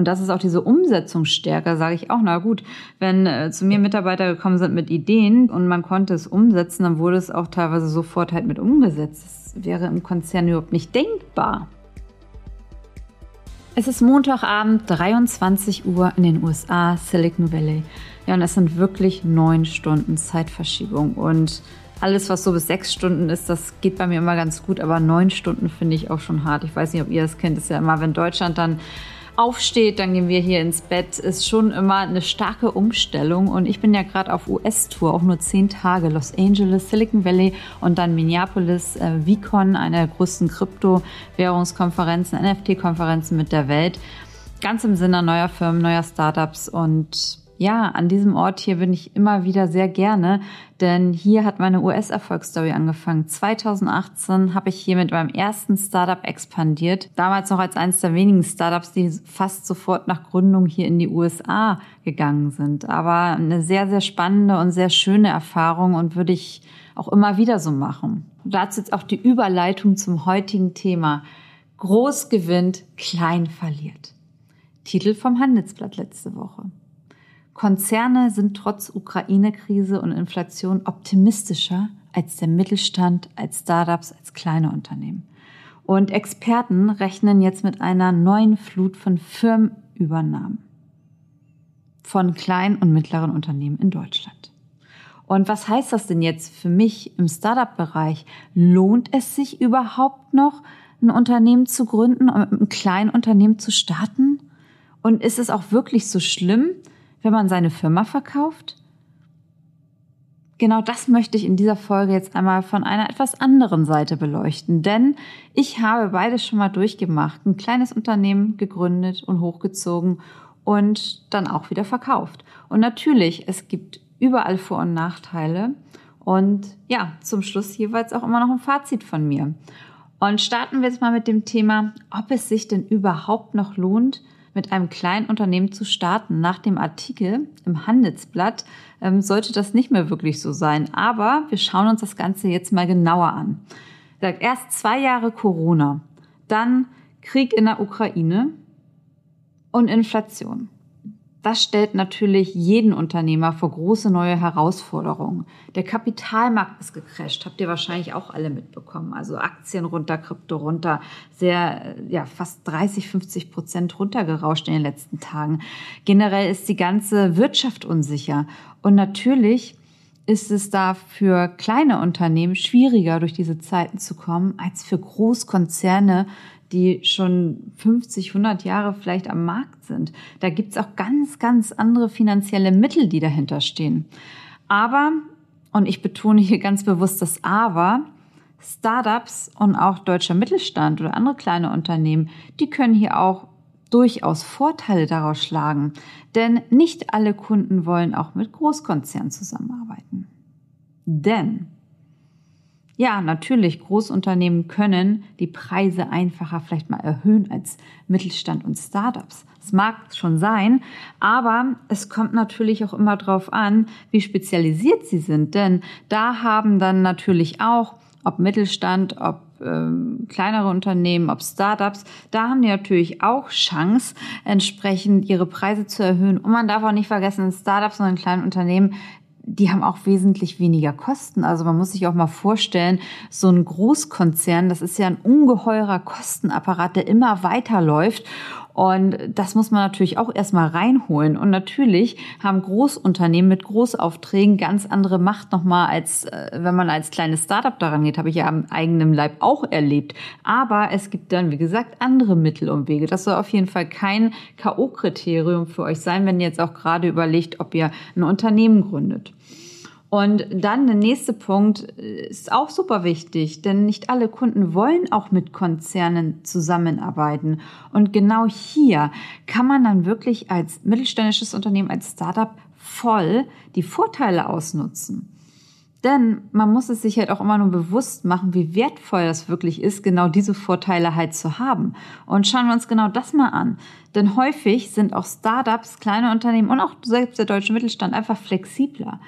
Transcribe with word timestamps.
Und 0.00 0.06
das 0.06 0.22
ist 0.22 0.30
auch 0.30 0.38
diese 0.38 0.62
Umsetzungsstärke, 0.62 1.76
sage 1.76 1.94
ich 1.94 2.10
auch. 2.10 2.20
Na 2.22 2.38
gut, 2.38 2.62
wenn 3.00 3.26
äh, 3.26 3.50
zu 3.50 3.66
mir 3.66 3.78
Mitarbeiter 3.78 4.34
gekommen 4.34 4.56
sind 4.56 4.72
mit 4.72 4.88
Ideen 4.88 5.50
und 5.50 5.68
man 5.68 5.82
konnte 5.82 6.14
es 6.14 6.26
umsetzen, 6.26 6.84
dann 6.84 6.96
wurde 6.96 7.18
es 7.18 7.30
auch 7.30 7.48
teilweise 7.48 7.86
sofort 7.86 8.32
halt 8.32 8.46
mit 8.46 8.58
umgesetzt. 8.58 9.52
Das 9.54 9.62
wäre 9.62 9.84
im 9.84 10.02
Konzern 10.02 10.48
überhaupt 10.48 10.72
nicht 10.72 10.94
denkbar. 10.94 11.68
Es 13.74 13.88
ist 13.88 14.00
Montagabend, 14.00 14.84
23 14.86 15.84
Uhr 15.84 16.14
in 16.16 16.22
den 16.22 16.42
USA, 16.42 16.96
Silicon 16.96 17.52
Valley. 17.52 17.82
Ja, 18.26 18.32
und 18.32 18.40
es 18.40 18.54
sind 18.54 18.78
wirklich 18.78 19.22
neun 19.22 19.66
Stunden 19.66 20.16
Zeitverschiebung. 20.16 21.12
Und 21.12 21.60
alles, 22.00 22.30
was 22.30 22.42
so 22.42 22.52
bis 22.52 22.68
sechs 22.68 22.90
Stunden 22.90 23.28
ist, 23.28 23.50
das 23.50 23.74
geht 23.82 23.98
bei 23.98 24.06
mir 24.06 24.16
immer 24.16 24.34
ganz 24.34 24.62
gut. 24.62 24.80
Aber 24.80 24.98
neun 24.98 25.28
Stunden 25.28 25.68
finde 25.68 25.94
ich 25.94 26.10
auch 26.10 26.20
schon 26.20 26.44
hart. 26.44 26.64
Ich 26.64 26.74
weiß 26.74 26.94
nicht, 26.94 27.02
ob 27.02 27.10
ihr 27.10 27.20
das 27.20 27.36
kennt. 27.36 27.58
Das 27.58 27.64
ist 27.64 27.70
ja 27.70 27.76
immer, 27.76 28.00
wenn 28.00 28.14
Deutschland 28.14 28.56
dann 28.56 28.80
aufsteht, 29.40 29.98
dann 29.98 30.12
gehen 30.12 30.28
wir 30.28 30.40
hier 30.40 30.60
ins 30.60 30.82
Bett, 30.82 31.18
ist 31.18 31.48
schon 31.48 31.72
immer 31.72 31.96
eine 31.96 32.20
starke 32.20 32.70
Umstellung. 32.70 33.48
Und 33.48 33.64
ich 33.64 33.80
bin 33.80 33.94
ja 33.94 34.02
gerade 34.02 34.34
auf 34.34 34.48
US-Tour, 34.48 35.14
auch 35.14 35.22
nur 35.22 35.38
zehn 35.38 35.70
Tage. 35.70 36.10
Los 36.10 36.34
Angeles, 36.36 36.90
Silicon 36.90 37.24
Valley 37.24 37.54
und 37.80 37.96
dann 37.98 38.14
Minneapolis, 38.14 38.96
äh, 38.96 39.18
VCon, 39.20 39.76
eine 39.76 39.96
der 39.96 40.06
größten 40.08 40.48
Kryptowährungskonferenzen, 40.48 42.38
NFT-Konferenzen 42.38 43.38
mit 43.38 43.50
der 43.50 43.66
Welt. 43.68 43.98
Ganz 44.60 44.84
im 44.84 44.94
Sinne 44.94 45.22
neuer 45.22 45.48
Firmen, 45.48 45.80
neuer 45.80 46.02
Startups 46.02 46.68
und 46.68 47.39
ja, 47.60 47.90
an 47.90 48.08
diesem 48.08 48.36
Ort 48.36 48.58
hier 48.58 48.76
bin 48.76 48.94
ich 48.94 49.14
immer 49.14 49.44
wieder 49.44 49.68
sehr 49.68 49.86
gerne, 49.86 50.40
denn 50.80 51.12
hier 51.12 51.44
hat 51.44 51.58
meine 51.58 51.82
US-Erfolgsstory 51.82 52.70
angefangen. 52.70 53.28
2018 53.28 54.54
habe 54.54 54.70
ich 54.70 54.76
hier 54.76 54.96
mit 54.96 55.10
meinem 55.10 55.28
ersten 55.28 55.76
Startup 55.76 56.24
expandiert. 56.26 57.10
Damals 57.16 57.50
noch 57.50 57.58
als 57.58 57.76
eines 57.76 58.00
der 58.00 58.14
wenigen 58.14 58.42
Startups, 58.42 58.92
die 58.92 59.10
fast 59.10 59.66
sofort 59.66 60.08
nach 60.08 60.30
Gründung 60.30 60.64
hier 60.64 60.86
in 60.86 60.98
die 60.98 61.08
USA 61.08 61.80
gegangen 62.02 62.50
sind. 62.50 62.88
Aber 62.88 63.36
eine 63.36 63.60
sehr, 63.60 63.90
sehr 63.90 64.00
spannende 64.00 64.58
und 64.58 64.70
sehr 64.70 64.88
schöne 64.88 65.28
Erfahrung 65.28 65.92
und 65.92 66.16
würde 66.16 66.32
ich 66.32 66.62
auch 66.94 67.08
immer 67.08 67.36
wieder 67.36 67.58
so 67.58 67.72
machen. 67.72 68.24
Dazu 68.42 68.80
jetzt 68.80 68.94
auch 68.94 69.02
die 69.02 69.20
Überleitung 69.20 69.98
zum 69.98 70.24
heutigen 70.24 70.72
Thema. 70.72 71.24
Groß 71.76 72.30
gewinnt, 72.30 72.84
klein 72.96 73.44
verliert. 73.48 74.14
Titel 74.84 75.14
vom 75.14 75.38
Handelsblatt 75.38 75.98
letzte 75.98 76.34
Woche. 76.34 76.70
Konzerne 77.60 78.30
sind 78.30 78.56
trotz 78.56 78.88
Ukraine-Krise 78.88 80.00
und 80.00 80.12
Inflation 80.12 80.80
optimistischer 80.86 81.90
als 82.10 82.36
der 82.36 82.48
Mittelstand, 82.48 83.28
als 83.36 83.58
Startups, 83.58 84.14
als 84.18 84.32
kleine 84.32 84.72
Unternehmen. 84.72 85.28
Und 85.84 86.10
Experten 86.10 86.88
rechnen 86.88 87.42
jetzt 87.42 87.62
mit 87.62 87.82
einer 87.82 88.12
neuen 88.12 88.56
Flut 88.56 88.96
von 88.96 89.18
Firmenübernahmen 89.18 90.56
von 92.02 92.32
kleinen 92.32 92.76
und 92.76 92.94
mittleren 92.94 93.30
Unternehmen 93.30 93.78
in 93.78 93.90
Deutschland. 93.90 94.52
Und 95.26 95.46
was 95.46 95.68
heißt 95.68 95.92
das 95.92 96.06
denn 96.06 96.22
jetzt 96.22 96.54
für 96.54 96.70
mich 96.70 97.18
im 97.18 97.28
Startup-Bereich? 97.28 98.24
Lohnt 98.54 99.12
es 99.12 99.36
sich 99.36 99.60
überhaupt 99.60 100.32
noch, 100.32 100.62
ein 101.02 101.10
Unternehmen 101.10 101.66
zu 101.66 101.84
gründen 101.84 102.30
und 102.30 102.52
mit 102.52 102.60
einem 102.60 102.68
kleinen 102.70 103.10
Unternehmen 103.10 103.58
zu 103.58 103.70
starten? 103.70 104.40
Und 105.02 105.22
ist 105.22 105.38
es 105.38 105.50
auch 105.50 105.72
wirklich 105.72 106.08
so 106.08 106.20
schlimm, 106.20 106.70
wenn 107.22 107.32
man 107.32 107.48
seine 107.48 107.70
Firma 107.70 108.04
verkauft? 108.04 108.76
Genau 110.58 110.82
das 110.82 111.08
möchte 111.08 111.38
ich 111.38 111.46
in 111.46 111.56
dieser 111.56 111.74
Folge 111.74 112.12
jetzt 112.12 112.36
einmal 112.36 112.62
von 112.62 112.84
einer 112.84 113.08
etwas 113.08 113.40
anderen 113.40 113.86
Seite 113.86 114.18
beleuchten, 114.18 114.82
denn 114.82 115.16
ich 115.54 115.80
habe 115.80 116.10
beides 116.10 116.44
schon 116.44 116.58
mal 116.58 116.68
durchgemacht. 116.68 117.46
Ein 117.46 117.56
kleines 117.56 117.92
Unternehmen 117.92 118.58
gegründet 118.58 119.22
und 119.22 119.40
hochgezogen 119.40 120.20
und 120.64 121.32
dann 121.32 121.46
auch 121.46 121.70
wieder 121.70 121.84
verkauft. 121.84 122.44
Und 122.68 122.80
natürlich, 122.80 123.48
es 123.48 123.68
gibt 123.68 124.00
überall 124.18 124.58
Vor- 124.58 124.80
und 124.80 124.92
Nachteile 124.92 125.74
und 126.18 126.76
ja, 126.88 127.12
zum 127.22 127.40
Schluss 127.40 127.78
jeweils 127.78 128.12
auch 128.12 128.22
immer 128.22 128.40
noch 128.40 128.52
ein 128.52 128.58
Fazit 128.58 129.02
von 129.02 129.26
mir. 129.26 129.54
Und 130.18 130.42
starten 130.42 130.82
wir 130.82 130.88
jetzt 130.90 131.00
mal 131.00 131.10
mit 131.12 131.26
dem 131.26 131.46
Thema, 131.46 131.94
ob 132.10 132.30
es 132.30 132.50
sich 132.50 132.68
denn 132.68 132.86
überhaupt 132.86 133.54
noch 133.54 133.78
lohnt, 133.78 134.22
mit 134.54 134.72
einem 134.72 134.88
kleinen 134.90 135.26
Unternehmen 135.26 135.72
zu 135.72 135.84
starten. 135.84 136.40
Nach 136.40 136.58
dem 136.58 136.78
Artikel 136.78 137.48
im 137.64 137.86
Handelsblatt 137.86 138.64
ähm, 139.00 139.22
sollte 139.22 139.52
das 139.52 139.74
nicht 139.74 139.90
mehr 139.90 140.10
wirklich 140.10 140.40
so 140.40 140.52
sein. 140.52 140.92
Aber 140.94 141.44
wir 141.48 141.58
schauen 141.58 141.88
uns 141.88 142.00
das 142.00 142.16
Ganze 142.16 142.48
jetzt 142.48 142.72
mal 142.72 142.86
genauer 142.86 143.32
an. 143.32 143.60
Erst 144.20 144.72
zwei 144.72 144.98
Jahre 144.98 145.30
Corona, 145.32 146.00
dann 146.48 146.86
Krieg 147.22 147.52
in 147.52 147.64
der 147.64 147.80
Ukraine 147.80 148.48
und 149.70 149.88
Inflation. 149.88 150.68
Das 151.42 151.62
stellt 151.62 151.94
natürlich 151.94 152.54
jeden 152.54 152.92
Unternehmer 152.92 153.52
vor 153.52 153.70
große 153.70 154.10
neue 154.10 154.38
Herausforderungen. 154.38 155.46
Der 155.74 155.84
Kapitalmarkt 155.84 156.80
ist 156.80 156.92
gecrasht, 156.92 157.46
habt 157.46 157.60
ihr 157.60 157.68
wahrscheinlich 157.68 158.12
auch 158.12 158.28
alle 158.28 158.50
mitbekommen. 158.50 159.14
Also 159.14 159.38
Aktien 159.38 159.86
runter, 159.86 160.18
Krypto 160.18 160.56
runter, 160.56 161.00
sehr, 161.32 161.96
ja, 162.08 162.26
fast 162.26 162.68
30, 162.68 163.08
50 163.08 163.50
Prozent 163.50 163.98
runtergerauscht 163.98 164.68
in 164.68 164.74
den 164.74 164.82
letzten 164.82 165.18
Tagen. 165.18 165.60
Generell 166.04 166.50
ist 166.50 166.68
die 166.68 166.76
ganze 166.76 167.36
Wirtschaft 167.36 167.86
unsicher. 167.86 168.46
Und 168.82 168.94
natürlich 168.94 169.76
ist 170.26 170.50
es 170.50 170.68
da 170.68 170.94
für 170.94 171.48
kleine 171.48 172.00
Unternehmen 172.00 172.54
schwieriger, 172.54 173.18
durch 173.18 173.32
diese 173.32 173.58
Zeiten 173.58 173.98
zu 173.98 174.14
kommen, 174.14 174.54
als 174.58 174.84
für 174.84 174.98
Großkonzerne, 174.98 176.26
die 176.72 177.00
schon 177.04 177.72
50, 177.76 178.28
100 178.28 178.64
Jahre 178.64 178.94
vielleicht 178.94 179.28
am 179.28 179.44
Markt 179.44 179.84
sind. 179.84 180.12
Da 180.40 180.50
gibt's 180.50 180.76
auch 180.76 180.96
ganz, 180.96 181.38
ganz 181.38 181.72
andere 181.72 182.08
finanzielle 182.08 182.72
Mittel, 182.72 183.08
die 183.08 183.20
dahinter 183.20 183.60
stehen. 183.60 184.06
Aber, 184.68 185.12
und 185.72 185.86
ich 185.86 186.02
betone 186.02 186.40
hier 186.40 186.58
ganz 186.58 186.84
bewusst 186.84 187.20
das 187.22 187.42
Aber, 187.42 188.06
Startups 188.62 189.50
und 189.58 189.74
auch 189.74 190.00
deutscher 190.00 190.34
Mittelstand 190.34 191.00
oder 191.00 191.14
andere 191.14 191.34
kleine 191.34 191.72
Unternehmen, 191.72 192.28
die 192.60 192.68
können 192.68 192.94
hier 192.94 193.18
auch 193.18 193.48
durchaus 193.90 194.42
Vorteile 194.42 195.06
daraus 195.06 195.44
schlagen. 195.44 195.94
Denn 196.34 196.60
nicht 196.70 197.12
alle 197.12 197.34
Kunden 197.34 197.86
wollen 197.86 198.14
auch 198.14 198.34
mit 198.34 198.52
Großkonzernen 198.52 199.30
zusammenarbeiten. 199.30 200.28
Denn 201.06 201.66
ja, 203.00 203.22
natürlich, 203.22 203.80
Großunternehmen 203.80 204.68
können 204.68 205.24
die 205.38 205.46
Preise 205.46 206.10
einfacher 206.10 206.60
vielleicht 206.60 206.90
mal 206.90 207.00
erhöhen 207.00 207.50
als 207.50 207.78
Mittelstand 208.08 208.62
und 208.62 208.76
Startups. 208.76 209.46
Das 209.58 209.72
mag 209.72 210.14
schon 210.14 210.36
sein, 210.36 210.82
aber 211.18 211.76
es 211.88 212.10
kommt 212.10 212.34
natürlich 212.34 212.84
auch 212.84 212.92
immer 212.92 213.16
darauf 213.16 213.54
an, 213.54 213.86
wie 214.10 214.20
spezialisiert 214.20 215.06
sie 215.06 215.16
sind. 215.16 215.54
Denn 215.54 215.80
da 216.10 216.42
haben 216.42 216.78
dann 216.78 217.00
natürlich 217.00 217.62
auch, 217.62 217.94
ob 218.22 218.38
Mittelstand, 218.38 219.16
ob 219.18 219.40
ähm, 219.62 220.26
kleinere 220.28 220.68
Unternehmen, 220.68 221.30
ob 221.30 221.42
Startups, 221.42 222.04
da 222.30 222.50
haben 222.50 222.60
die 222.60 222.68
natürlich 222.68 223.22
auch 223.22 223.48
Chance, 223.48 224.14
entsprechend 224.44 225.26
ihre 225.26 225.46
Preise 225.46 225.86
zu 225.86 226.02
erhöhen. 226.02 226.36
Und 226.36 226.52
man 226.52 226.68
darf 226.68 226.82
auch 226.82 226.92
nicht 226.92 227.08
vergessen, 227.08 227.50
Startups 227.50 227.98
und 227.98 228.08
in 228.08 228.16
kleinen 228.16 228.44
Unternehmen, 228.44 228.94
die 229.42 229.70
haben 229.70 229.82
auch 229.82 229.98
wesentlich 230.04 230.60
weniger 230.60 230.92
Kosten. 230.92 231.44
Also 231.44 231.64
man 231.64 231.76
muss 231.76 231.92
sich 231.92 232.06
auch 232.06 232.14
mal 232.14 232.26
vorstellen, 232.26 233.00
so 233.30 233.48
ein 233.48 233.64
Großkonzern, 233.64 234.68
das 234.68 234.82
ist 234.82 234.98
ja 234.98 235.06
ein 235.06 235.18
ungeheurer 235.22 235.98
Kostenapparat, 235.98 236.96
der 236.96 237.08
immer 237.08 237.42
weiterläuft. 237.42 238.24
Und 238.72 239.18
das 239.34 239.54
muss 239.54 239.70
man 239.70 239.82
natürlich 239.82 240.18
auch 240.18 240.34
erstmal 240.34 240.68
reinholen. 240.68 241.36
Und 241.36 241.50
natürlich 241.50 242.16
haben 242.42 242.62
Großunternehmen 242.62 243.48
mit 243.48 243.64
Großaufträgen 243.64 244.56
ganz 244.56 244.86
andere 244.86 245.18
Macht 245.18 245.52
nochmal, 245.52 245.88
als 245.88 246.24
äh, 246.24 246.50
wenn 246.52 246.74
man 246.74 246.90
als 246.90 247.10
kleines 247.10 247.44
Startup 247.44 247.78
daran 247.78 248.04
geht. 248.04 248.18
Habe 248.18 248.28
ich 248.28 248.36
ja 248.36 248.46
am 248.46 248.66
eigenen 248.70 249.12
Leib 249.12 249.36
auch 249.40 249.64
erlebt. 249.70 250.14
Aber 250.44 250.88
es 250.92 251.10
gibt 251.10 251.32
dann, 251.32 251.50
wie 251.50 251.58
gesagt, 251.58 251.96
andere 252.00 252.36
Mittel 252.36 252.70
und 252.70 252.88
Wege. 252.88 253.06
Das 253.06 253.24
soll 253.24 253.34
auf 253.34 253.48
jeden 253.50 253.66
Fall 253.66 253.88
kein 253.88 254.32
K.O.-Kriterium 254.56 255.66
für 255.66 255.82
euch 255.82 256.00
sein, 256.00 256.26
wenn 256.26 256.40
ihr 256.40 256.46
jetzt 256.46 256.60
auch 256.60 256.74
gerade 256.74 257.08
überlegt, 257.08 257.60
ob 257.60 257.74
ihr 257.74 257.90
ein 258.16 258.22
Unternehmen 258.22 258.88
gründet. 258.88 259.32
Und 260.10 260.46
dann 260.52 260.88
der 260.88 260.96
nächste 260.96 261.32
Punkt 261.32 261.82
ist 261.82 262.50
auch 262.50 262.68
super 262.68 263.04
wichtig, 263.04 263.62
denn 263.62 263.86
nicht 263.86 264.10
alle 264.10 264.28
Kunden 264.28 264.74
wollen 264.74 265.12
auch 265.12 265.30
mit 265.30 265.52
Konzernen 265.52 266.44
zusammenarbeiten. 266.44 267.60
Und 267.92 268.12
genau 268.12 268.46
hier 268.46 269.12
kann 269.46 269.68
man 269.68 269.84
dann 269.84 270.04
wirklich 270.06 270.50
als 270.50 270.80
mittelständisches 270.82 271.54
Unternehmen, 271.54 271.90
als 271.90 272.10
Startup 272.10 272.50
voll 272.76 273.44
die 273.76 273.84
Vorteile 273.84 274.48
ausnutzen. 274.48 275.28
Denn 276.02 276.40
man 276.50 276.72
muss 276.72 276.88
es 276.88 277.02
sich 277.02 277.18
halt 277.18 277.30
auch 277.30 277.40
immer 277.40 277.58
nur 277.58 277.68
bewusst 277.68 278.24
machen, 278.24 278.54
wie 278.54 278.74
wertvoll 278.74 279.26
das 279.26 279.48
wirklich 279.48 279.82
ist, 279.82 280.02
genau 280.02 280.28
diese 280.28 280.54
Vorteile 280.54 281.14
halt 281.14 281.34
zu 281.34 281.58
haben. 281.58 281.94
Und 282.26 282.48
schauen 282.48 282.66
wir 282.66 282.72
uns 282.72 282.88
genau 282.88 283.08
das 283.08 283.32
mal 283.32 283.50
an. 283.50 283.78
Denn 284.14 284.34
häufig 284.34 284.90
sind 284.90 285.12
auch 285.12 285.26
Startups, 285.26 286.00
kleine 286.00 286.32
Unternehmen 286.32 286.70
und 286.70 286.80
auch 286.80 286.96
selbst 287.02 287.38
der 287.38 287.44
deutsche 287.44 287.72
Mittelstand 287.74 288.14
einfach 288.14 288.38
flexibler. 288.38 289.20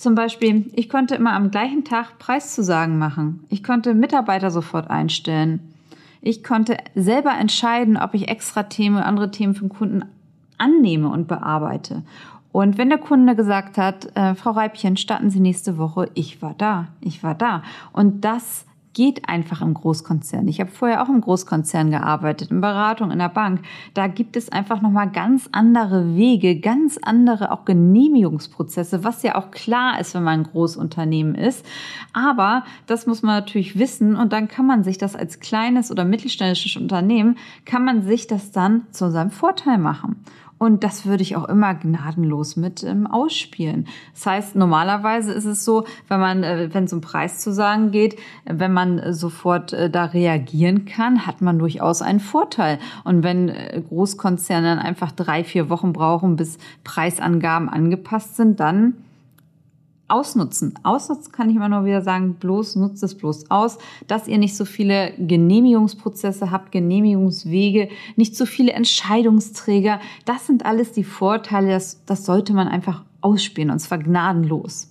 Zum 0.00 0.14
Beispiel, 0.14 0.64
ich 0.72 0.88
konnte 0.88 1.14
immer 1.14 1.34
am 1.34 1.50
gleichen 1.50 1.84
Tag 1.84 2.18
Preiszusagen 2.18 2.96
machen. 2.96 3.44
Ich 3.50 3.62
konnte 3.62 3.92
Mitarbeiter 3.92 4.50
sofort 4.50 4.88
einstellen. 4.88 5.74
Ich 6.22 6.42
konnte 6.42 6.78
selber 6.94 7.32
entscheiden, 7.38 7.98
ob 7.98 8.14
ich 8.14 8.28
extra 8.28 8.62
Themen, 8.62 8.96
andere 8.96 9.30
Themen 9.30 9.52
den 9.52 9.68
Kunden 9.68 10.06
annehme 10.56 11.10
und 11.10 11.28
bearbeite. 11.28 12.02
Und 12.50 12.78
wenn 12.78 12.88
der 12.88 12.96
Kunde 12.96 13.36
gesagt 13.36 13.76
hat, 13.76 14.16
äh, 14.16 14.34
Frau 14.34 14.52
Reibchen, 14.52 14.96
starten 14.96 15.28
Sie 15.28 15.38
nächste 15.38 15.76
Woche, 15.76 16.08
ich 16.14 16.40
war 16.40 16.54
da, 16.56 16.88
ich 17.02 17.22
war 17.22 17.34
da. 17.34 17.62
Und 17.92 18.24
das 18.24 18.64
geht 18.92 19.28
einfach 19.28 19.62
im 19.62 19.74
Großkonzern. 19.74 20.48
Ich 20.48 20.60
habe 20.60 20.70
vorher 20.70 21.02
auch 21.02 21.08
im 21.08 21.20
Großkonzern 21.20 21.90
gearbeitet, 21.90 22.50
in 22.50 22.60
Beratung, 22.60 23.10
in 23.10 23.18
der 23.18 23.28
Bank. 23.28 23.60
Da 23.94 24.08
gibt 24.08 24.36
es 24.36 24.50
einfach 24.50 24.82
nochmal 24.82 25.10
ganz 25.10 25.48
andere 25.52 26.16
Wege, 26.16 26.58
ganz 26.58 26.98
andere 27.00 27.52
auch 27.52 27.64
Genehmigungsprozesse, 27.64 29.04
was 29.04 29.22
ja 29.22 29.36
auch 29.36 29.50
klar 29.52 30.00
ist, 30.00 30.14
wenn 30.14 30.24
man 30.24 30.40
ein 30.40 30.44
Großunternehmen 30.44 31.34
ist. 31.34 31.64
Aber 32.12 32.64
das 32.86 33.06
muss 33.06 33.22
man 33.22 33.36
natürlich 33.36 33.78
wissen 33.78 34.16
und 34.16 34.32
dann 34.32 34.48
kann 34.48 34.66
man 34.66 34.82
sich 34.82 34.98
das 34.98 35.14
als 35.14 35.38
kleines 35.38 35.90
oder 35.90 36.04
mittelständisches 36.04 36.80
Unternehmen, 36.80 37.36
kann 37.64 37.84
man 37.84 38.02
sich 38.02 38.26
das 38.26 38.50
dann 38.50 38.86
zu 38.90 39.10
seinem 39.10 39.30
Vorteil 39.30 39.78
machen. 39.78 40.24
Und 40.60 40.84
das 40.84 41.06
würde 41.06 41.22
ich 41.22 41.36
auch 41.36 41.48
immer 41.48 41.72
gnadenlos 41.74 42.56
mit 42.56 42.84
ähm, 42.84 43.06
ausspielen. 43.06 43.86
Das 44.12 44.26
heißt, 44.26 44.56
normalerweise 44.56 45.32
ist 45.32 45.46
es 45.46 45.64
so, 45.64 45.86
wenn 46.06 46.20
man, 46.20 46.42
äh, 46.42 46.68
wenn 46.70 46.84
es 46.84 46.92
um 46.92 47.00
Preis 47.00 47.38
zu 47.38 47.50
sagen 47.50 47.92
geht, 47.92 48.18
wenn 48.44 48.74
man 48.74 48.98
äh, 48.98 49.14
sofort 49.14 49.72
äh, 49.72 49.88
da 49.88 50.04
reagieren 50.04 50.84
kann, 50.84 51.26
hat 51.26 51.40
man 51.40 51.58
durchaus 51.58 52.02
einen 52.02 52.20
Vorteil. 52.20 52.78
Und 53.04 53.22
wenn 53.22 53.48
äh, 53.48 53.82
Großkonzerne 53.88 54.84
einfach 54.84 55.12
drei, 55.12 55.44
vier 55.44 55.70
Wochen 55.70 55.94
brauchen, 55.94 56.36
bis 56.36 56.58
Preisangaben 56.84 57.70
angepasst 57.70 58.36
sind, 58.36 58.60
dann 58.60 58.96
ausnutzen. 60.10 60.74
Ausnutzen 60.82 61.32
kann 61.32 61.50
ich 61.50 61.56
immer 61.56 61.68
nur 61.68 61.84
wieder 61.84 62.02
sagen, 62.02 62.34
bloß 62.34 62.76
nutzt 62.76 63.02
es 63.02 63.16
bloß 63.16 63.50
aus, 63.50 63.78
dass 64.06 64.28
ihr 64.28 64.38
nicht 64.38 64.56
so 64.56 64.64
viele 64.64 65.12
Genehmigungsprozesse 65.18 66.50
habt, 66.50 66.72
Genehmigungswege, 66.72 67.88
nicht 68.16 68.36
so 68.36 68.46
viele 68.46 68.72
Entscheidungsträger. 68.72 70.00
Das 70.24 70.46
sind 70.46 70.66
alles 70.66 70.92
die 70.92 71.04
Vorteile, 71.04 71.70
das, 71.70 72.04
das 72.04 72.24
sollte 72.24 72.52
man 72.52 72.68
einfach 72.68 73.02
ausspielen 73.20 73.70
und 73.70 73.78
zwar 73.78 73.98
gnadenlos. 73.98 74.88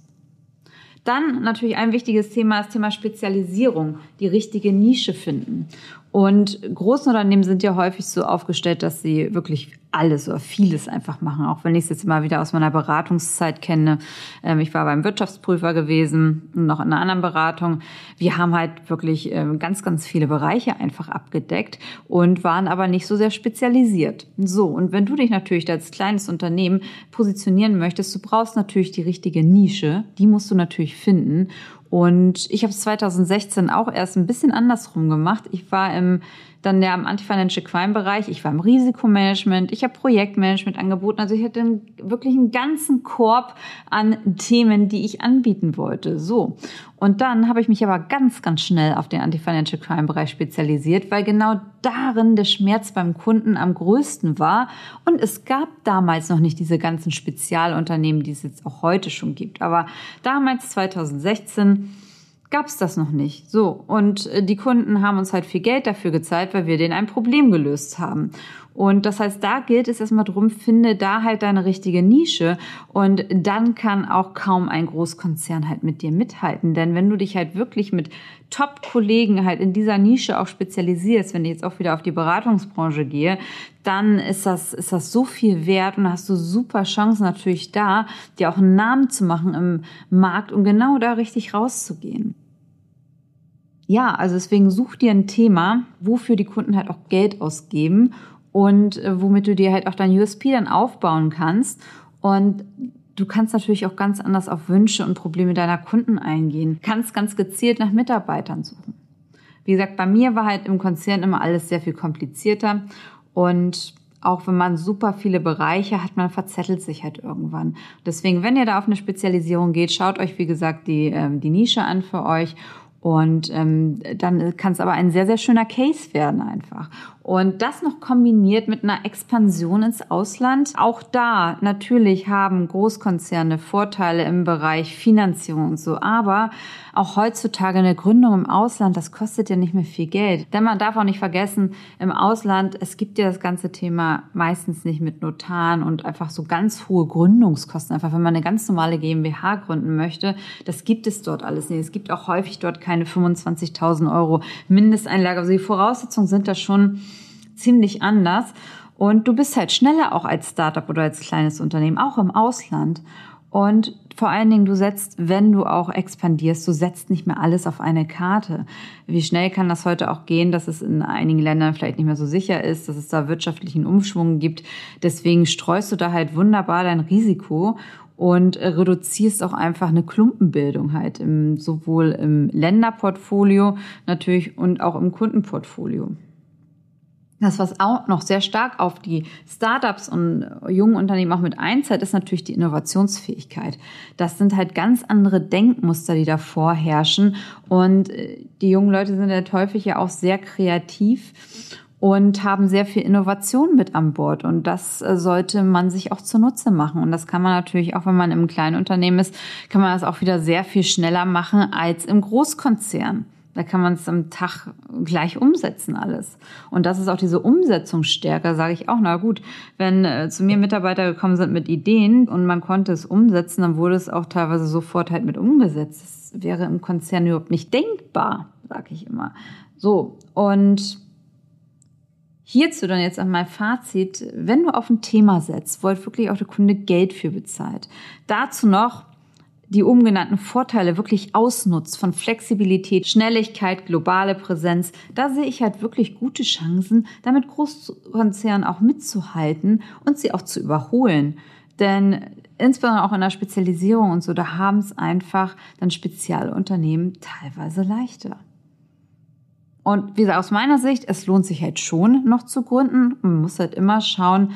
Dann 1.04 1.42
natürlich 1.42 1.77
ein 1.77 1.92
wichtiges 1.92 2.30
Thema, 2.30 2.62
das 2.62 2.69
Thema 2.74 2.92
Spezialisierung, 2.92 3.98
die 4.19 4.27
richtige 4.27 4.71
Nische 4.74 5.13
finden. 5.13 5.68
Und 6.11 6.59
große 6.73 7.09
Unternehmen 7.09 7.44
sind 7.44 7.61
ja 7.61 7.75
häufig 7.75 8.06
so 8.07 8.23
aufgestellt, 8.23 8.81
dass 8.81 9.01
sie 9.01 9.33
wirklich 9.33 9.79
alles 9.91 10.29
oder 10.29 10.39
vieles 10.39 10.88
einfach 10.88 11.21
machen. 11.21 11.45
Auch 11.45 11.63
wenn 11.63 11.73
ich 11.73 11.85
es 11.85 11.89
jetzt 11.89 12.03
immer 12.03 12.21
wieder 12.21 12.41
aus 12.41 12.53
meiner 12.53 12.69
Beratungszeit 12.69 13.61
kenne. 13.61 13.97
Ähm, 14.44 14.59
ich 14.59 14.73
war 14.73 14.85
beim 14.85 15.03
Wirtschaftsprüfer 15.03 15.73
gewesen, 15.73 16.50
noch 16.53 16.79
in 16.79 16.88
einer 16.88 17.01
anderen 17.01 17.21
Beratung. 17.21 17.79
Wir 18.17 18.38
haben 18.38 18.56
halt 18.56 18.89
wirklich 18.89 19.31
ähm, 19.31 19.57
ganz, 19.57 19.81
ganz 19.81 20.06
viele 20.06 20.27
Bereiche 20.27 20.79
einfach 20.79 21.09
abgedeckt 21.09 21.79
und 22.07 22.44
waren 22.44 22.67
aber 22.67 22.88
nicht 22.88 23.07
so 23.07 23.15
sehr 23.15 23.31
spezialisiert. 23.31 24.27
So, 24.38 24.67
und 24.67 24.91
wenn 24.91 25.06
du 25.06 25.15
dich 25.15 25.31
natürlich 25.31 25.69
als 25.69 25.89
kleines 25.89 26.29
Unternehmen 26.29 26.81
positionieren 27.11 27.79
möchtest, 27.79 28.13
du 28.13 28.19
brauchst 28.19 28.56
natürlich 28.56 28.91
die 28.91 29.01
richtige 29.01 29.44
Nische. 29.44 30.03
Die 30.19 30.27
musst 30.27 30.51
du 30.51 30.56
natürlich 30.56 30.95
finden. 30.95 31.47
Und 31.89 32.50
ich 32.51 32.63
habe 32.63 32.71
es 32.71 32.81
2016 32.81 33.69
auch 33.69 33.91
erst 33.91 34.15
ein 34.15 34.27
bisschen 34.27 34.51
andersrum 34.51 35.09
gemacht. 35.09 35.45
Ich 35.51 35.71
war 35.71 35.95
im 35.95 36.21
dann 36.61 36.81
ja 36.81 36.94
im 36.94 37.06
Anti-Financial 37.06 37.63
Crime 37.65 37.94
Bereich, 37.94 38.27
ich 38.27 38.44
war 38.44 38.51
im 38.51 38.59
Risikomanagement, 38.59 39.71
ich 39.71 39.83
habe 39.83 39.94
Projektmanagement 39.94 40.77
angeboten. 40.77 41.21
Also 41.21 41.33
ich 41.33 41.44
hatte 41.44 41.81
wirklich 41.97 42.35
einen 42.35 42.51
ganzen 42.51 43.03
Korb 43.03 43.56
an 43.89 44.35
Themen, 44.38 44.89
die 44.89 45.06
ich 45.06 45.21
anbieten 45.21 45.77
wollte. 45.77 46.19
So. 46.19 46.57
Und 46.97 47.21
dann 47.21 47.47
habe 47.47 47.61
ich 47.61 47.69
mich 47.69 47.81
aber 47.83 47.97
ganz, 48.00 48.41
ganz 48.41 48.61
schnell 48.61 48.95
auf 48.95 49.07
den 49.07 49.21
Anti-Financial 49.21 49.81
Crime 49.81 50.03
Bereich 50.03 50.31
spezialisiert, 50.31 51.09
weil 51.11 51.23
genau 51.23 51.61
darin 51.81 52.35
der 52.35 52.44
Schmerz 52.44 52.91
beim 52.91 53.13
Kunden 53.13 53.56
am 53.56 53.73
größten 53.73 54.38
war. 54.38 54.67
Und 55.06 55.21
es 55.21 55.45
gab 55.45 55.69
damals 55.85 56.27
noch 56.27 56.39
nicht 56.39 56.59
diese 56.59 56.77
ganzen 56.77 57.11
Spezialunternehmen, 57.11 58.23
die 58.23 58.31
es 58.31 58.44
jetzt 58.44 58.65
auch 58.65 58.81
heute 58.81 59.09
schon 59.09 59.33
gibt. 59.33 59.61
Aber 59.61 59.85
damals, 60.23 60.71
2016, 60.71 61.89
gab 62.51 62.65
es 62.65 62.77
das 62.77 62.97
noch 62.97 63.11
nicht. 63.11 63.49
So, 63.49 63.83
und 63.87 64.27
äh, 64.27 64.43
die 64.43 64.55
Kunden 64.55 65.01
haben 65.01 65.17
uns 65.17 65.33
halt 65.33 65.45
viel 65.45 65.61
Geld 65.61 65.87
dafür 65.87 66.11
gezahlt, 66.11 66.53
weil 66.53 66.65
wir 66.65 66.77
denen 66.77 66.93
ein 66.93 67.07
Problem 67.07 67.51
gelöst 67.51 67.99
haben. 67.99 68.31
Und 68.79 69.05
das 69.05 69.19
heißt, 69.19 69.43
da 69.43 69.59
gilt 69.59 69.89
es 69.89 69.99
erstmal 69.99 70.23
drum, 70.23 70.49
finde 70.49 70.95
da 70.95 71.21
halt 71.21 71.41
deine 71.41 71.65
richtige 71.65 72.01
Nische 72.01 72.57
und 72.87 73.25
dann 73.29 73.75
kann 73.75 74.05
auch 74.05 74.33
kaum 74.33 74.69
ein 74.69 74.85
Großkonzern 74.85 75.67
halt 75.67 75.83
mit 75.83 76.01
dir 76.01 76.11
mithalten. 76.11 76.73
Denn 76.73 76.95
wenn 76.95 77.09
du 77.09 77.17
dich 77.17 77.35
halt 77.35 77.55
wirklich 77.55 77.91
mit 77.91 78.09
Top-Kollegen 78.51 79.43
halt 79.43 79.59
in 79.59 79.73
dieser 79.73 79.97
Nische 79.97 80.39
auch 80.39 80.47
spezialisierst, 80.47 81.33
wenn 81.33 81.43
ich 81.43 81.51
jetzt 81.51 81.63
auch 81.65 81.79
wieder 81.79 81.93
auf 81.93 82.03
die 82.03 82.11
Beratungsbranche 82.11 83.03
gehe, 83.03 83.37
dann 83.83 84.17
ist 84.17 84.45
das, 84.45 84.73
ist 84.73 84.93
das 84.93 85.11
so 85.11 85.25
viel 85.25 85.65
wert 85.65 85.97
und 85.97 86.09
hast 86.09 86.29
du 86.29 86.35
super 86.35 86.83
Chancen 86.83 87.23
natürlich 87.23 87.73
da, 87.73 88.07
dir 88.37 88.49
auch 88.49 88.57
einen 88.57 88.75
Namen 88.75 89.09
zu 89.09 89.25
machen 89.25 89.55
im 89.55 89.83
Markt 90.09 90.53
und 90.53 90.63
genau 90.63 90.99
da 90.99 91.13
richtig 91.13 91.53
rauszugehen. 91.53 92.35
Ja, 93.89 94.13
also 94.13 94.36
deswegen 94.36 94.69
such 94.69 94.97
dir 94.97 95.09
ein 95.09 95.25
Thema, 95.25 95.81
wofür 96.00 96.36
die 96.36 96.45
Kunden 96.45 96.77
halt 96.77 96.91
auch 96.91 97.09
Geld 97.09 97.41
ausgeben 97.41 98.13
und 98.51 99.03
äh, 99.03 99.19
womit 99.19 99.47
du 99.47 99.56
dir 99.56 99.71
halt 99.71 99.88
auch 99.88 99.95
dein 99.95 100.12
USP 100.12 100.51
dann 100.51 100.68
aufbauen 100.68 101.31
kannst. 101.31 101.81
Und 102.21 102.65
du 103.15 103.25
kannst 103.25 103.51
natürlich 103.51 103.88
auch 103.88 103.95
ganz 103.95 104.19
anders 104.19 104.47
auf 104.47 104.69
Wünsche 104.69 105.03
und 105.03 105.15
Probleme 105.15 105.56
deiner 105.56 105.80
Kunden 105.80 106.19
eingehen. 106.19 106.77
Kannst 106.83 107.15
ganz 107.15 107.36
gezielt 107.36 107.80
nach 107.80 107.91
Mitarbeitern 107.91 108.63
suchen. 108.63 108.94
Wie 109.65 109.71
gesagt, 109.71 109.97
bei 109.97 110.06
mir 110.06 110.35
war 110.35 110.45
halt 110.45 110.68
im 110.68 110.77
Konzern 110.77 111.24
immer 111.24 111.42
alles 111.42 111.68
sehr 111.68 111.81
viel 111.81 111.94
komplizierter 111.94 112.83
und 113.33 113.95
auch 114.21 114.45
wenn 114.45 114.57
man 114.57 114.77
super 114.77 115.13
viele 115.13 115.39
Bereiche 115.39 116.03
hat, 116.03 116.15
man 116.15 116.30
verzettelt 116.30 116.83
sich 116.83 117.03
halt 117.03 117.18
irgendwann. 117.24 117.75
Deswegen, 118.06 118.44
wenn 118.44 118.56
ihr 118.56 118.65
da 118.65 118.77
auf 118.77 118.85
eine 118.85 118.97
Spezialisierung 118.97 119.74
geht, 119.74 119.92
schaut 119.92 120.19
euch, 120.19 120.38
wie 120.38 120.45
gesagt, 120.45 120.85
die, 120.85 121.07
ähm, 121.07 121.39
die 121.39 121.50
Nische 121.50 121.81
an 121.81 122.03
für 122.03 122.24
euch 122.24 122.56
und 123.01 123.49
ähm, 123.53 124.01
dann 124.17 124.57
kann 124.57 124.73
es 124.73 124.79
aber 124.79 124.91
ein 124.91 125.11
sehr, 125.11 125.25
sehr 125.25 125.37
schöner 125.37 125.65
Case 125.65 126.13
werden 126.13 126.41
einfach. 126.41 126.89
Und 127.29 127.61
das 127.61 127.83
noch 127.83 127.99
kombiniert 127.99 128.67
mit 128.67 128.83
einer 128.83 129.05
Expansion 129.05 129.83
ins 129.83 130.09
Ausland. 130.09 130.73
Auch 130.79 131.03
da 131.03 131.59
natürlich 131.61 132.27
haben 132.27 132.67
Großkonzerne 132.67 133.59
Vorteile 133.59 134.23
im 134.23 134.45
Bereich 134.45 134.95
Finanzierung 134.95 135.69
und 135.69 135.79
so. 135.79 136.01
Aber 136.01 136.49
auch 136.95 137.17
heutzutage 137.17 137.77
eine 137.77 137.93
Gründung 137.93 138.33
im 138.33 138.49
Ausland, 138.49 138.97
das 138.97 139.11
kostet 139.11 139.51
ja 139.51 139.57
nicht 139.57 139.75
mehr 139.75 139.83
viel 139.83 140.07
Geld. 140.07 140.51
Denn 140.55 140.63
man 140.63 140.79
darf 140.79 140.97
auch 140.97 141.03
nicht 141.03 141.19
vergessen, 141.19 141.75
im 141.99 142.11
Ausland, 142.11 142.75
es 142.81 142.97
gibt 142.97 143.19
ja 143.19 143.27
das 143.27 143.39
ganze 143.39 143.71
Thema 143.71 144.23
meistens 144.33 144.83
nicht 144.83 144.99
mit 144.99 145.21
Notaren 145.21 145.83
und 145.83 146.05
einfach 146.05 146.31
so 146.31 146.45
ganz 146.45 146.89
hohe 146.89 147.05
Gründungskosten. 147.05 147.94
Einfach 147.94 148.11
wenn 148.11 148.23
man 148.23 148.33
eine 148.33 148.44
ganz 148.44 148.68
normale 148.68 148.97
GmbH 148.97 149.57
gründen 149.57 149.95
möchte, 149.95 150.35
das 150.65 150.83
gibt 150.83 151.06
es 151.06 151.21
dort 151.21 151.44
alles 151.44 151.69
nicht. 151.69 151.80
Es 151.80 151.92
gibt 151.92 152.09
auch 152.09 152.27
häufig 152.27 152.57
dort 152.57 152.81
keine 152.81 153.06
25.000 153.06 154.11
Euro 154.11 154.42
Mindesteinlage. 154.68 155.42
Also 155.42 155.51
die 155.51 155.59
Voraussetzungen 155.59 156.25
sind 156.25 156.47
da 156.47 156.56
schon 156.56 157.01
ziemlich 157.59 158.01
anders. 158.01 158.54
Und 158.97 159.28
du 159.28 159.33
bist 159.33 159.56
halt 159.56 159.71
schneller 159.71 160.13
auch 160.13 160.25
als 160.25 160.49
Startup 160.49 160.87
oder 160.89 161.04
als 161.04 161.21
kleines 161.21 161.61
Unternehmen, 161.61 161.97
auch 161.97 162.18
im 162.18 162.31
Ausland. 162.31 163.01
Und 163.49 163.97
vor 164.16 164.30
allen 164.30 164.49
Dingen, 164.49 164.66
du 164.66 164.75
setzt, 164.75 165.16
wenn 165.18 165.51
du 165.51 165.66
auch 165.66 165.89
expandierst, 165.89 166.68
du 166.68 166.73
setzt 166.73 167.09
nicht 167.09 167.25
mehr 167.25 167.39
alles 167.39 167.66
auf 167.66 167.80
eine 167.80 168.06
Karte. 168.06 168.66
Wie 169.07 169.21
schnell 169.21 169.49
kann 169.49 169.69
das 169.69 169.85
heute 169.85 170.11
auch 170.11 170.25
gehen, 170.25 170.51
dass 170.51 170.68
es 170.68 170.81
in 170.81 171.01
einigen 171.01 171.39
Ländern 171.39 171.73
vielleicht 171.73 171.97
nicht 171.97 172.06
mehr 172.06 172.18
so 172.18 172.25
sicher 172.25 172.63
ist, 172.63 172.89
dass 172.89 172.97
es 172.97 173.07
da 173.07 173.28
wirtschaftlichen 173.28 173.85
Umschwung 173.85 174.39
gibt. 174.39 174.63
Deswegen 175.01 175.45
streust 175.45 175.92
du 175.92 175.95
da 175.95 176.11
halt 176.11 176.35
wunderbar 176.35 176.83
dein 176.83 176.99
Risiko 176.99 177.78
und 178.18 178.57
reduzierst 178.57 179.42
auch 179.42 179.54
einfach 179.54 179.87
eine 179.87 180.04
Klumpenbildung 180.04 180.92
halt 180.92 181.19
im, 181.19 181.57
sowohl 181.57 182.11
im 182.11 182.49
Länderportfolio 182.49 183.78
natürlich 184.06 184.57
und 184.57 184.81
auch 184.81 184.95
im 184.95 185.13
Kundenportfolio. 185.13 186.11
Das, 187.41 187.57
was 187.57 187.79
auch 187.79 188.07
noch 188.07 188.21
sehr 188.21 188.41
stark 188.41 188.79
auf 188.79 188.99
die 188.99 189.23
Startups 189.47 190.09
und 190.09 190.45
jungen 190.67 190.95
Unternehmen 190.95 191.31
auch 191.31 191.39
mit 191.39 191.57
einzahlt, 191.57 192.01
ist 192.01 192.13
natürlich 192.13 192.43
die 192.43 192.53
Innovationsfähigkeit. 192.53 193.77
Das 194.17 194.37
sind 194.37 194.55
halt 194.55 194.75
ganz 194.75 195.03
andere 195.07 195.39
Denkmuster, 195.39 196.15
die 196.15 196.25
da 196.25 196.37
vorherrschen. 196.37 197.35
Und 197.69 198.09
äh, 198.09 198.45
die 198.61 198.69
jungen 198.69 198.91
Leute 198.91 199.15
sind 199.15 199.31
halt 199.31 199.53
häufig 199.53 199.85
ja 199.85 199.97
auch 199.97 200.09
sehr 200.09 200.37
kreativ 200.37 201.33
und 202.01 202.43
haben 202.43 202.67
sehr 202.67 202.85
viel 202.85 203.03
Innovation 203.03 203.75
mit 203.75 203.95
an 203.95 204.13
Bord. 204.13 204.43
Und 204.43 204.63
das 204.63 205.01
äh, 205.01 205.17
sollte 205.17 205.63
man 205.63 205.89
sich 205.89 206.11
auch 206.11 206.21
zunutze 206.21 206.71
machen. 206.71 207.01
Und 207.01 207.11
das 207.11 207.25
kann 207.25 207.41
man 207.41 207.53
natürlich 207.53 207.95
auch, 207.95 208.05
wenn 208.05 208.15
man 208.15 208.31
im 208.31 208.47
kleinen 208.47 208.75
Unternehmen 208.75 209.19
ist, 209.19 209.33
kann 209.69 209.81
man 209.81 209.93
das 209.93 210.03
auch 210.03 210.19
wieder 210.19 210.39
sehr 210.39 210.65
viel 210.65 210.83
schneller 210.83 211.25
machen 211.25 211.71
als 211.73 212.03
im 212.03 212.19
Großkonzern. 212.19 213.25
Da 213.59 213.63
kann 213.63 213.81
man 213.81 213.95
es 213.95 214.07
am 214.07 214.30
Tag 214.30 214.73
gleich 215.04 215.35
umsetzen 215.35 215.97
alles. 215.97 216.37
Und 216.71 216.85
das 216.85 216.97
ist 216.97 217.09
auch 217.09 217.18
diese 217.18 217.42
Umsetzungsstärke, 217.42 218.56
sage 218.56 218.71
ich 218.71 218.87
auch. 218.87 218.99
Na 219.01 219.18
gut, 219.18 219.42
wenn 219.75 220.06
äh, 220.06 220.30
zu 220.30 220.45
mir 220.45 220.56
Mitarbeiter 220.56 221.13
gekommen 221.13 221.35
sind 221.35 221.51
mit 221.51 221.68
Ideen 221.68 222.30
und 222.30 222.45
man 222.45 222.61
konnte 222.61 222.94
es 222.94 223.06
umsetzen, 223.06 223.63
dann 223.63 223.75
wurde 223.75 223.95
es 223.95 224.07
auch 224.07 224.28
teilweise 224.28 224.66
sofort 224.66 225.11
halt 225.11 225.25
mit 225.25 225.37
umgesetzt. 225.37 226.01
Das 226.01 226.42
wäre 226.42 226.63
im 226.63 226.80
Konzern 226.80 227.28
überhaupt 227.28 227.51
nicht 227.51 227.73
denkbar, 227.73 228.47
sage 228.69 228.94
ich 228.94 229.06
immer. 229.07 229.33
So, 229.75 230.19
und 230.33 231.01
Hierzu 232.51 232.87
dann 232.87 232.99
jetzt 232.99 233.19
einmal 233.19 233.45
Fazit, 233.45 234.25
wenn 234.33 234.63
du 234.63 234.69
auf 234.69 234.89
ein 234.89 235.01
Thema 235.01 235.39
setzt, 235.39 235.83
wo 235.83 235.89
halt 235.89 236.04
wirklich 236.04 236.31
auch 236.31 236.37
der 236.37 236.47
Kunde 236.47 236.73
Geld 236.73 237.13
für 237.13 237.30
bezahlt. 237.30 237.89
Dazu 238.25 238.68
noch 238.68 239.06
die 239.69 239.83
oben 239.83 240.04
genannten 240.04 240.38
Vorteile 240.38 240.97
wirklich 240.97 241.35
ausnutzt 241.35 241.97
von 241.97 242.11
Flexibilität, 242.11 243.07
Schnelligkeit, 243.07 243.85
globale 243.85 244.33
Präsenz, 244.33 244.92
da 245.14 245.30
sehe 245.30 245.45
ich 245.45 245.61
halt 245.61 245.81
wirklich 245.81 246.16
gute 246.16 246.44
Chancen, 246.44 247.06
damit 247.21 247.47
Großkonzernen 247.47 248.64
auch 248.64 248.80
mitzuhalten 248.80 249.83
und 250.06 250.18
sie 250.18 250.33
auch 250.33 250.42
zu 250.42 250.59
überholen. 250.59 251.38
Denn 251.78 252.26
insbesondere 252.57 253.04
auch 253.04 253.14
in 253.14 253.21
der 253.21 253.30
Spezialisierung 253.30 254.11
und 254.11 254.23
so, 254.23 254.33
da 254.33 254.57
haben 254.57 254.80
es 254.80 254.97
einfach 254.97 255.56
dann 255.80 255.92
Spezialunternehmen 255.92 257.14
teilweise 257.21 257.83
leichter. 257.83 258.38
Und 259.83 260.18
wie 260.18 260.21
gesagt, 260.21 260.40
aus 260.40 260.52
meiner 260.52 260.78
Sicht, 260.78 261.06
es 261.07 261.26
lohnt 261.26 261.45
sich 261.45 261.61
halt 261.61 261.80
schon 261.80 262.26
noch 262.26 262.44
zu 262.44 262.64
gründen. 262.64 263.18
Man 263.21 263.42
muss 263.42 263.59
halt 263.59 263.76
immer 263.76 264.02
schauen, 264.02 264.52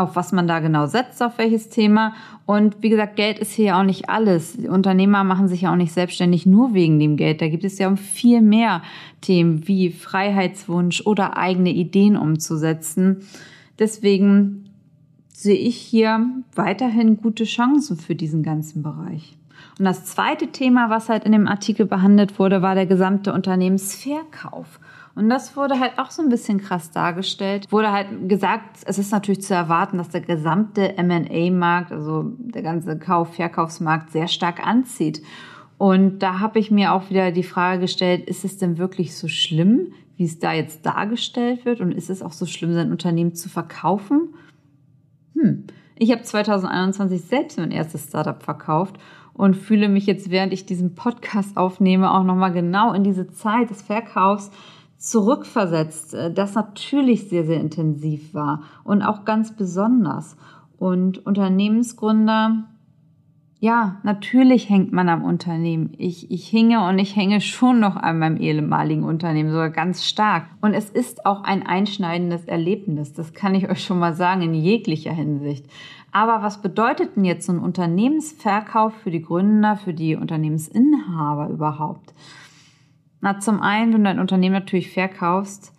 auf 0.00 0.16
was 0.16 0.32
man 0.32 0.48
da 0.48 0.60
genau 0.60 0.86
setzt, 0.86 1.22
auf 1.22 1.38
welches 1.38 1.68
Thema. 1.68 2.14
Und 2.46 2.82
wie 2.82 2.88
gesagt, 2.88 3.16
Geld 3.16 3.38
ist 3.38 3.52
hier 3.52 3.66
ja 3.66 3.80
auch 3.80 3.84
nicht 3.84 4.08
alles. 4.08 4.56
Unternehmer 4.56 5.24
machen 5.24 5.48
sich 5.48 5.62
ja 5.62 5.72
auch 5.72 5.76
nicht 5.76 5.92
selbstständig 5.92 6.46
nur 6.46 6.74
wegen 6.74 6.98
dem 6.98 7.16
Geld. 7.16 7.40
Da 7.40 7.48
gibt 7.48 7.64
es 7.64 7.78
ja 7.78 7.88
um 7.88 7.96
viel 7.96 8.40
mehr 8.40 8.82
Themen 9.20 9.66
wie 9.68 9.90
Freiheitswunsch 9.90 11.06
oder 11.06 11.36
eigene 11.36 11.70
Ideen 11.70 12.16
umzusetzen. 12.16 13.18
Deswegen 13.78 14.70
sehe 15.32 15.56
ich 15.56 15.76
hier 15.76 16.26
weiterhin 16.54 17.16
gute 17.16 17.44
Chancen 17.44 17.96
für 17.96 18.14
diesen 18.14 18.42
ganzen 18.42 18.82
Bereich. 18.82 19.36
Und 19.78 19.84
das 19.84 20.04
zweite 20.04 20.48
Thema, 20.48 20.90
was 20.90 21.08
halt 21.08 21.24
in 21.24 21.32
dem 21.32 21.48
Artikel 21.48 21.86
behandelt 21.86 22.38
wurde, 22.38 22.62
war 22.62 22.74
der 22.74 22.86
gesamte 22.86 23.32
Unternehmensverkauf. 23.32 24.80
Und 25.14 25.28
das 25.28 25.56
wurde 25.56 25.80
halt 25.80 25.98
auch 25.98 26.10
so 26.10 26.22
ein 26.22 26.28
bisschen 26.28 26.60
krass 26.60 26.90
dargestellt. 26.92 27.70
Wurde 27.70 27.92
halt 27.92 28.28
gesagt, 28.28 28.78
es 28.86 28.98
ist 28.98 29.12
natürlich 29.12 29.42
zu 29.42 29.54
erwarten, 29.54 29.98
dass 29.98 30.10
der 30.10 30.20
gesamte 30.20 30.96
M&A-Markt, 30.96 31.92
also 31.92 32.32
der 32.38 32.62
ganze 32.62 32.98
Kauf-Verkaufsmarkt 32.98 34.12
sehr 34.12 34.28
stark 34.28 34.64
anzieht. 34.64 35.22
Und 35.78 36.20
da 36.20 36.40
habe 36.40 36.58
ich 36.58 36.70
mir 36.70 36.92
auch 36.92 37.10
wieder 37.10 37.32
die 37.32 37.42
Frage 37.42 37.80
gestellt, 37.80 38.28
ist 38.28 38.44
es 38.44 38.58
denn 38.58 38.78
wirklich 38.78 39.16
so 39.16 39.28
schlimm, 39.28 39.92
wie 40.16 40.24
es 40.24 40.38
da 40.38 40.52
jetzt 40.52 40.86
dargestellt 40.86 41.64
wird? 41.64 41.80
Und 41.80 41.92
ist 41.92 42.10
es 42.10 42.22
auch 42.22 42.32
so 42.32 42.46
schlimm, 42.46 42.74
sein 42.74 42.92
Unternehmen 42.92 43.34
zu 43.34 43.48
verkaufen? 43.48 44.34
Hm. 45.34 45.64
Ich 45.96 46.12
habe 46.12 46.22
2021 46.22 47.22
selbst 47.22 47.58
mein 47.58 47.72
erstes 47.72 48.08
Startup 48.08 48.42
verkauft 48.42 48.96
und 49.40 49.56
fühle 49.56 49.88
mich 49.88 50.04
jetzt, 50.04 50.30
während 50.30 50.52
ich 50.52 50.66
diesen 50.66 50.94
Podcast 50.94 51.56
aufnehme, 51.56 52.12
auch 52.12 52.24
nochmal 52.24 52.52
genau 52.52 52.92
in 52.92 53.04
diese 53.04 53.26
Zeit 53.28 53.70
des 53.70 53.80
Verkaufs 53.80 54.50
zurückversetzt, 54.98 56.12
äh, 56.12 56.30
das 56.30 56.54
natürlich 56.54 57.30
sehr, 57.30 57.46
sehr 57.46 57.58
intensiv 57.58 58.34
war 58.34 58.64
und 58.84 59.00
auch 59.00 59.24
ganz 59.24 59.56
besonders. 59.56 60.36
Und 60.76 61.24
Unternehmensgründer, 61.24 62.64
ja, 63.62 64.00
natürlich 64.04 64.70
hängt 64.70 64.90
man 64.90 65.10
am 65.10 65.22
Unternehmen. 65.22 65.92
Ich, 65.98 66.30
ich 66.30 66.48
hinge 66.48 66.88
und 66.88 66.98
ich 66.98 67.14
hänge 67.14 67.42
schon 67.42 67.78
noch 67.78 67.94
an 67.94 68.18
meinem 68.18 68.38
ehemaligen 68.38 69.04
Unternehmen, 69.04 69.50
sogar 69.50 69.68
ganz 69.68 70.06
stark. 70.06 70.46
Und 70.62 70.72
es 70.72 70.88
ist 70.88 71.26
auch 71.26 71.44
ein 71.44 71.66
einschneidendes 71.66 72.46
Erlebnis, 72.46 73.12
das 73.12 73.34
kann 73.34 73.54
ich 73.54 73.68
euch 73.68 73.84
schon 73.84 73.98
mal 73.98 74.14
sagen, 74.14 74.40
in 74.40 74.54
jeglicher 74.54 75.12
Hinsicht. 75.12 75.66
Aber 76.10 76.42
was 76.42 76.62
bedeutet 76.62 77.16
denn 77.16 77.26
jetzt 77.26 77.46
so 77.46 77.52
ein 77.52 77.58
Unternehmensverkauf 77.58 78.94
für 78.94 79.10
die 79.10 79.22
Gründer, 79.22 79.76
für 79.76 79.92
die 79.92 80.16
Unternehmensinhaber 80.16 81.50
überhaupt? 81.50 82.14
Na, 83.20 83.40
zum 83.40 83.60
einen, 83.60 83.92
wenn 83.92 84.04
du 84.04 84.08
dein 84.08 84.20
Unternehmen 84.20 84.54
natürlich 84.54 84.90
verkaufst, 84.90 85.74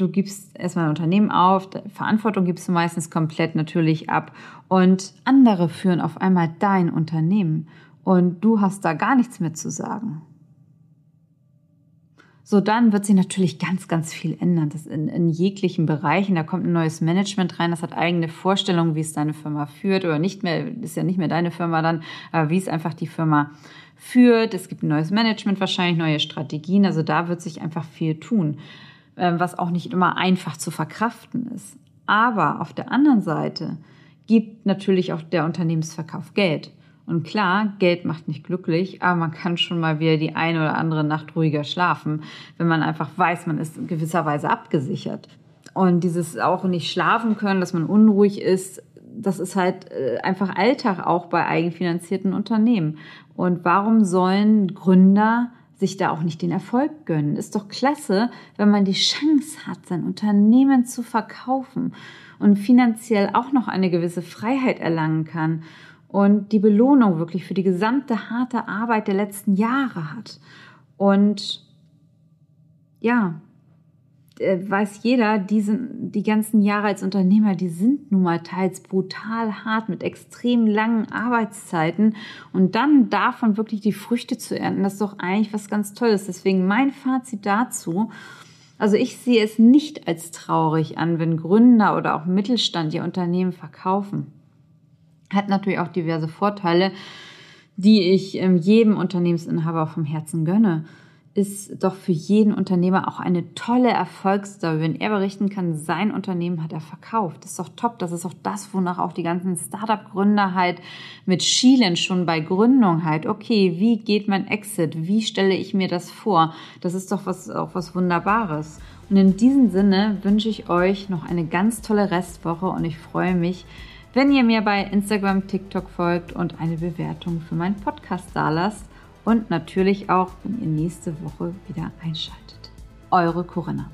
du 0.00 0.08
gibst 0.08 0.58
erstmal 0.58 0.86
ein 0.86 0.90
Unternehmen 0.90 1.30
auf, 1.30 1.68
Verantwortung 1.92 2.44
gibst 2.44 2.68
du 2.68 2.72
meistens 2.72 3.10
komplett 3.10 3.54
natürlich 3.54 4.08
ab 4.08 4.32
und 4.68 5.12
andere 5.24 5.68
führen 5.68 6.00
auf 6.00 6.20
einmal 6.20 6.50
dein 6.58 6.90
Unternehmen 6.90 7.68
und 8.04 8.40
du 8.40 8.60
hast 8.60 8.84
da 8.84 8.94
gar 8.94 9.14
nichts 9.14 9.40
mehr 9.40 9.54
zu 9.54 9.70
sagen. 9.70 10.22
So, 12.50 12.60
dann 12.60 12.92
wird 12.92 13.06
sich 13.06 13.14
natürlich 13.14 13.60
ganz, 13.60 13.86
ganz 13.86 14.12
viel 14.12 14.36
ändern. 14.40 14.70
Das 14.70 14.84
in, 14.84 15.06
in 15.06 15.28
jeglichen 15.28 15.86
Bereichen. 15.86 16.34
Da 16.34 16.42
kommt 16.42 16.66
ein 16.66 16.72
neues 16.72 17.00
Management 17.00 17.60
rein, 17.60 17.70
das 17.70 17.80
hat 17.80 17.96
eigene 17.96 18.26
Vorstellungen, 18.26 18.96
wie 18.96 19.00
es 19.00 19.12
deine 19.12 19.34
Firma 19.34 19.66
führt 19.66 20.04
oder 20.04 20.18
nicht 20.18 20.42
mehr, 20.42 20.66
ist 20.82 20.96
ja 20.96 21.04
nicht 21.04 21.16
mehr 21.16 21.28
deine 21.28 21.52
Firma 21.52 21.80
dann, 21.80 22.02
aber 22.32 22.50
wie 22.50 22.58
es 22.58 22.66
einfach 22.66 22.92
die 22.92 23.06
Firma 23.06 23.52
führt. 23.94 24.52
Es 24.52 24.68
gibt 24.68 24.82
ein 24.82 24.88
neues 24.88 25.12
Management, 25.12 25.60
wahrscheinlich 25.60 25.96
neue 25.96 26.18
Strategien. 26.18 26.84
Also 26.84 27.04
da 27.04 27.28
wird 27.28 27.40
sich 27.40 27.62
einfach 27.62 27.84
viel 27.84 28.18
tun, 28.18 28.58
was 29.16 29.58
auch 29.58 29.70
nicht 29.70 29.92
immer 29.92 30.16
einfach 30.16 30.56
zu 30.56 30.70
verkraften 30.70 31.50
ist. 31.54 31.76
Aber 32.06 32.60
auf 32.60 32.72
der 32.72 32.90
anderen 32.90 33.22
Seite 33.22 33.76
gibt 34.26 34.66
natürlich 34.66 35.12
auch 35.12 35.22
der 35.22 35.44
Unternehmensverkauf 35.44 36.34
Geld. 36.34 36.72
Und 37.06 37.24
klar, 37.24 37.72
Geld 37.80 38.04
macht 38.04 38.28
nicht 38.28 38.44
glücklich, 38.44 39.02
aber 39.02 39.16
man 39.16 39.32
kann 39.32 39.56
schon 39.56 39.80
mal 39.80 39.98
wieder 39.98 40.16
die 40.16 40.36
eine 40.36 40.60
oder 40.60 40.78
andere 40.78 41.02
Nacht 41.02 41.34
ruhiger 41.34 41.64
schlafen, 41.64 42.22
wenn 42.56 42.68
man 42.68 42.82
einfach 42.82 43.10
weiß, 43.16 43.46
man 43.46 43.58
ist 43.58 43.76
in 43.76 43.88
gewisser 43.88 44.24
Weise 44.24 44.48
abgesichert. 44.48 45.28
Und 45.74 46.04
dieses 46.04 46.38
auch 46.38 46.64
nicht 46.64 46.90
schlafen 46.90 47.36
können, 47.36 47.60
dass 47.60 47.72
man 47.72 47.86
unruhig 47.86 48.40
ist, 48.40 48.82
das 49.12 49.40
ist 49.40 49.56
halt 49.56 49.90
äh, 49.90 50.18
einfach 50.22 50.54
Alltag 50.54 51.04
auch 51.04 51.26
bei 51.26 51.44
eigenfinanzierten 51.46 52.32
Unternehmen. 52.32 52.98
Und 53.34 53.64
warum 53.64 54.04
sollen 54.04 54.74
Gründer 54.74 55.50
sich 55.80 55.96
da 55.96 56.10
auch 56.10 56.22
nicht 56.22 56.42
den 56.42 56.52
Erfolg 56.52 57.06
gönnen? 57.06 57.36
Ist 57.36 57.56
doch 57.56 57.68
klasse, 57.68 58.30
wenn 58.56 58.70
man 58.70 58.84
die 58.84 58.92
Chance 58.92 59.66
hat, 59.66 59.86
sein 59.86 60.04
Unternehmen 60.04 60.84
zu 60.84 61.02
verkaufen 61.02 61.94
und 62.38 62.56
finanziell 62.56 63.30
auch 63.32 63.52
noch 63.52 63.66
eine 63.66 63.90
gewisse 63.90 64.22
Freiheit 64.22 64.78
erlangen 64.78 65.24
kann 65.24 65.64
und 66.06 66.52
die 66.52 66.58
Belohnung 66.58 67.18
wirklich 67.18 67.44
für 67.44 67.54
die 67.54 67.62
gesamte 67.62 68.30
harte 68.30 68.68
Arbeit 68.68 69.08
der 69.08 69.14
letzten 69.14 69.54
Jahre 69.54 70.14
hat. 70.14 70.40
Und 70.96 71.64
ja, 73.00 73.40
weiß 74.40 75.00
jeder, 75.02 75.38
diesen, 75.38 76.10
die 76.12 76.22
ganzen 76.22 76.62
Jahre 76.62 76.86
als 76.86 77.02
Unternehmer, 77.02 77.54
die 77.54 77.68
sind 77.68 78.10
nun 78.10 78.22
mal 78.22 78.40
teils 78.40 78.80
brutal 78.80 79.64
hart 79.64 79.90
mit 79.90 80.02
extrem 80.02 80.66
langen 80.66 81.12
Arbeitszeiten 81.12 82.16
und 82.54 82.74
dann 82.74 83.10
davon 83.10 83.58
wirklich 83.58 83.82
die 83.82 83.92
Früchte 83.92 84.38
zu 84.38 84.58
ernten, 84.58 84.82
das 84.82 84.94
ist 84.94 85.02
doch 85.02 85.18
eigentlich 85.18 85.52
was 85.52 85.68
ganz 85.68 85.92
Tolles. 85.92 86.24
Deswegen 86.24 86.66
mein 86.66 86.90
Fazit 86.90 87.44
dazu, 87.44 88.10
also 88.78 88.96
ich 88.96 89.18
sehe 89.18 89.44
es 89.44 89.58
nicht 89.58 90.08
als 90.08 90.30
traurig 90.30 90.96
an, 90.96 91.18
wenn 91.18 91.36
Gründer 91.36 91.98
oder 91.98 92.14
auch 92.14 92.24
Mittelstand 92.24 92.94
ihr 92.94 93.04
Unternehmen 93.04 93.52
verkaufen. 93.52 94.28
Hat 95.30 95.50
natürlich 95.50 95.80
auch 95.80 95.88
diverse 95.88 96.28
Vorteile, 96.28 96.92
die 97.76 98.10
ich 98.10 98.36
ähm, 98.38 98.56
jedem 98.56 98.96
Unternehmensinhaber 98.96 99.86
vom 99.86 100.06
Herzen 100.06 100.46
gönne. 100.46 100.86
Ist 101.32 101.84
doch 101.84 101.94
für 101.94 102.10
jeden 102.10 102.52
Unternehmer 102.52 103.06
auch 103.06 103.20
eine 103.20 103.54
tolle 103.54 103.90
Erfolgsstory, 103.90 104.80
wenn 104.80 104.96
er 104.96 105.10
berichten 105.10 105.48
kann, 105.48 105.76
sein 105.76 106.10
Unternehmen 106.10 106.60
hat 106.60 106.72
er 106.72 106.80
verkauft. 106.80 107.44
Das 107.44 107.52
ist 107.52 107.58
doch 107.60 107.68
top. 107.76 108.00
Das 108.00 108.10
ist 108.10 108.26
auch 108.26 108.34
das, 108.42 108.74
wonach 108.74 108.98
auch 108.98 109.12
die 109.12 109.22
ganzen 109.22 109.56
Startup-Gründer 109.56 110.54
halt 110.54 110.82
mit 111.26 111.44
schielen 111.44 111.94
schon 111.94 112.26
bei 112.26 112.40
Gründung 112.40 113.04
halt. 113.04 113.26
Okay, 113.26 113.76
wie 113.78 113.98
geht 113.98 114.26
mein 114.26 114.48
Exit? 114.48 115.06
Wie 115.06 115.22
stelle 115.22 115.54
ich 115.54 115.72
mir 115.72 115.86
das 115.86 116.10
vor? 116.10 116.52
Das 116.80 116.94
ist 116.94 117.12
doch 117.12 117.26
was, 117.26 117.48
auch 117.48 117.76
was 117.76 117.94
Wunderbares. 117.94 118.80
Und 119.08 119.16
in 119.16 119.36
diesem 119.36 119.70
Sinne 119.70 120.18
wünsche 120.22 120.48
ich 120.48 120.68
euch 120.68 121.08
noch 121.10 121.24
eine 121.24 121.44
ganz 121.44 121.80
tolle 121.80 122.10
Restwoche 122.10 122.66
und 122.66 122.84
ich 122.84 122.98
freue 122.98 123.36
mich, 123.36 123.66
wenn 124.14 124.32
ihr 124.32 124.42
mir 124.42 124.62
bei 124.62 124.82
Instagram, 124.82 125.46
TikTok 125.46 125.88
folgt 125.88 126.32
und 126.32 126.60
eine 126.60 126.78
Bewertung 126.78 127.40
für 127.40 127.54
meinen 127.54 127.76
Podcast 127.76 128.26
da 128.34 128.50
lasst 128.50 128.89
und 129.24 129.50
natürlich 129.50 130.10
auch, 130.10 130.32
wenn 130.42 130.60
ihr 130.60 130.66
nächste 130.66 131.14
Woche 131.22 131.54
wieder 131.68 131.90
einschaltet. 132.02 132.70
Eure 133.10 133.44
Corinna. 133.44 133.90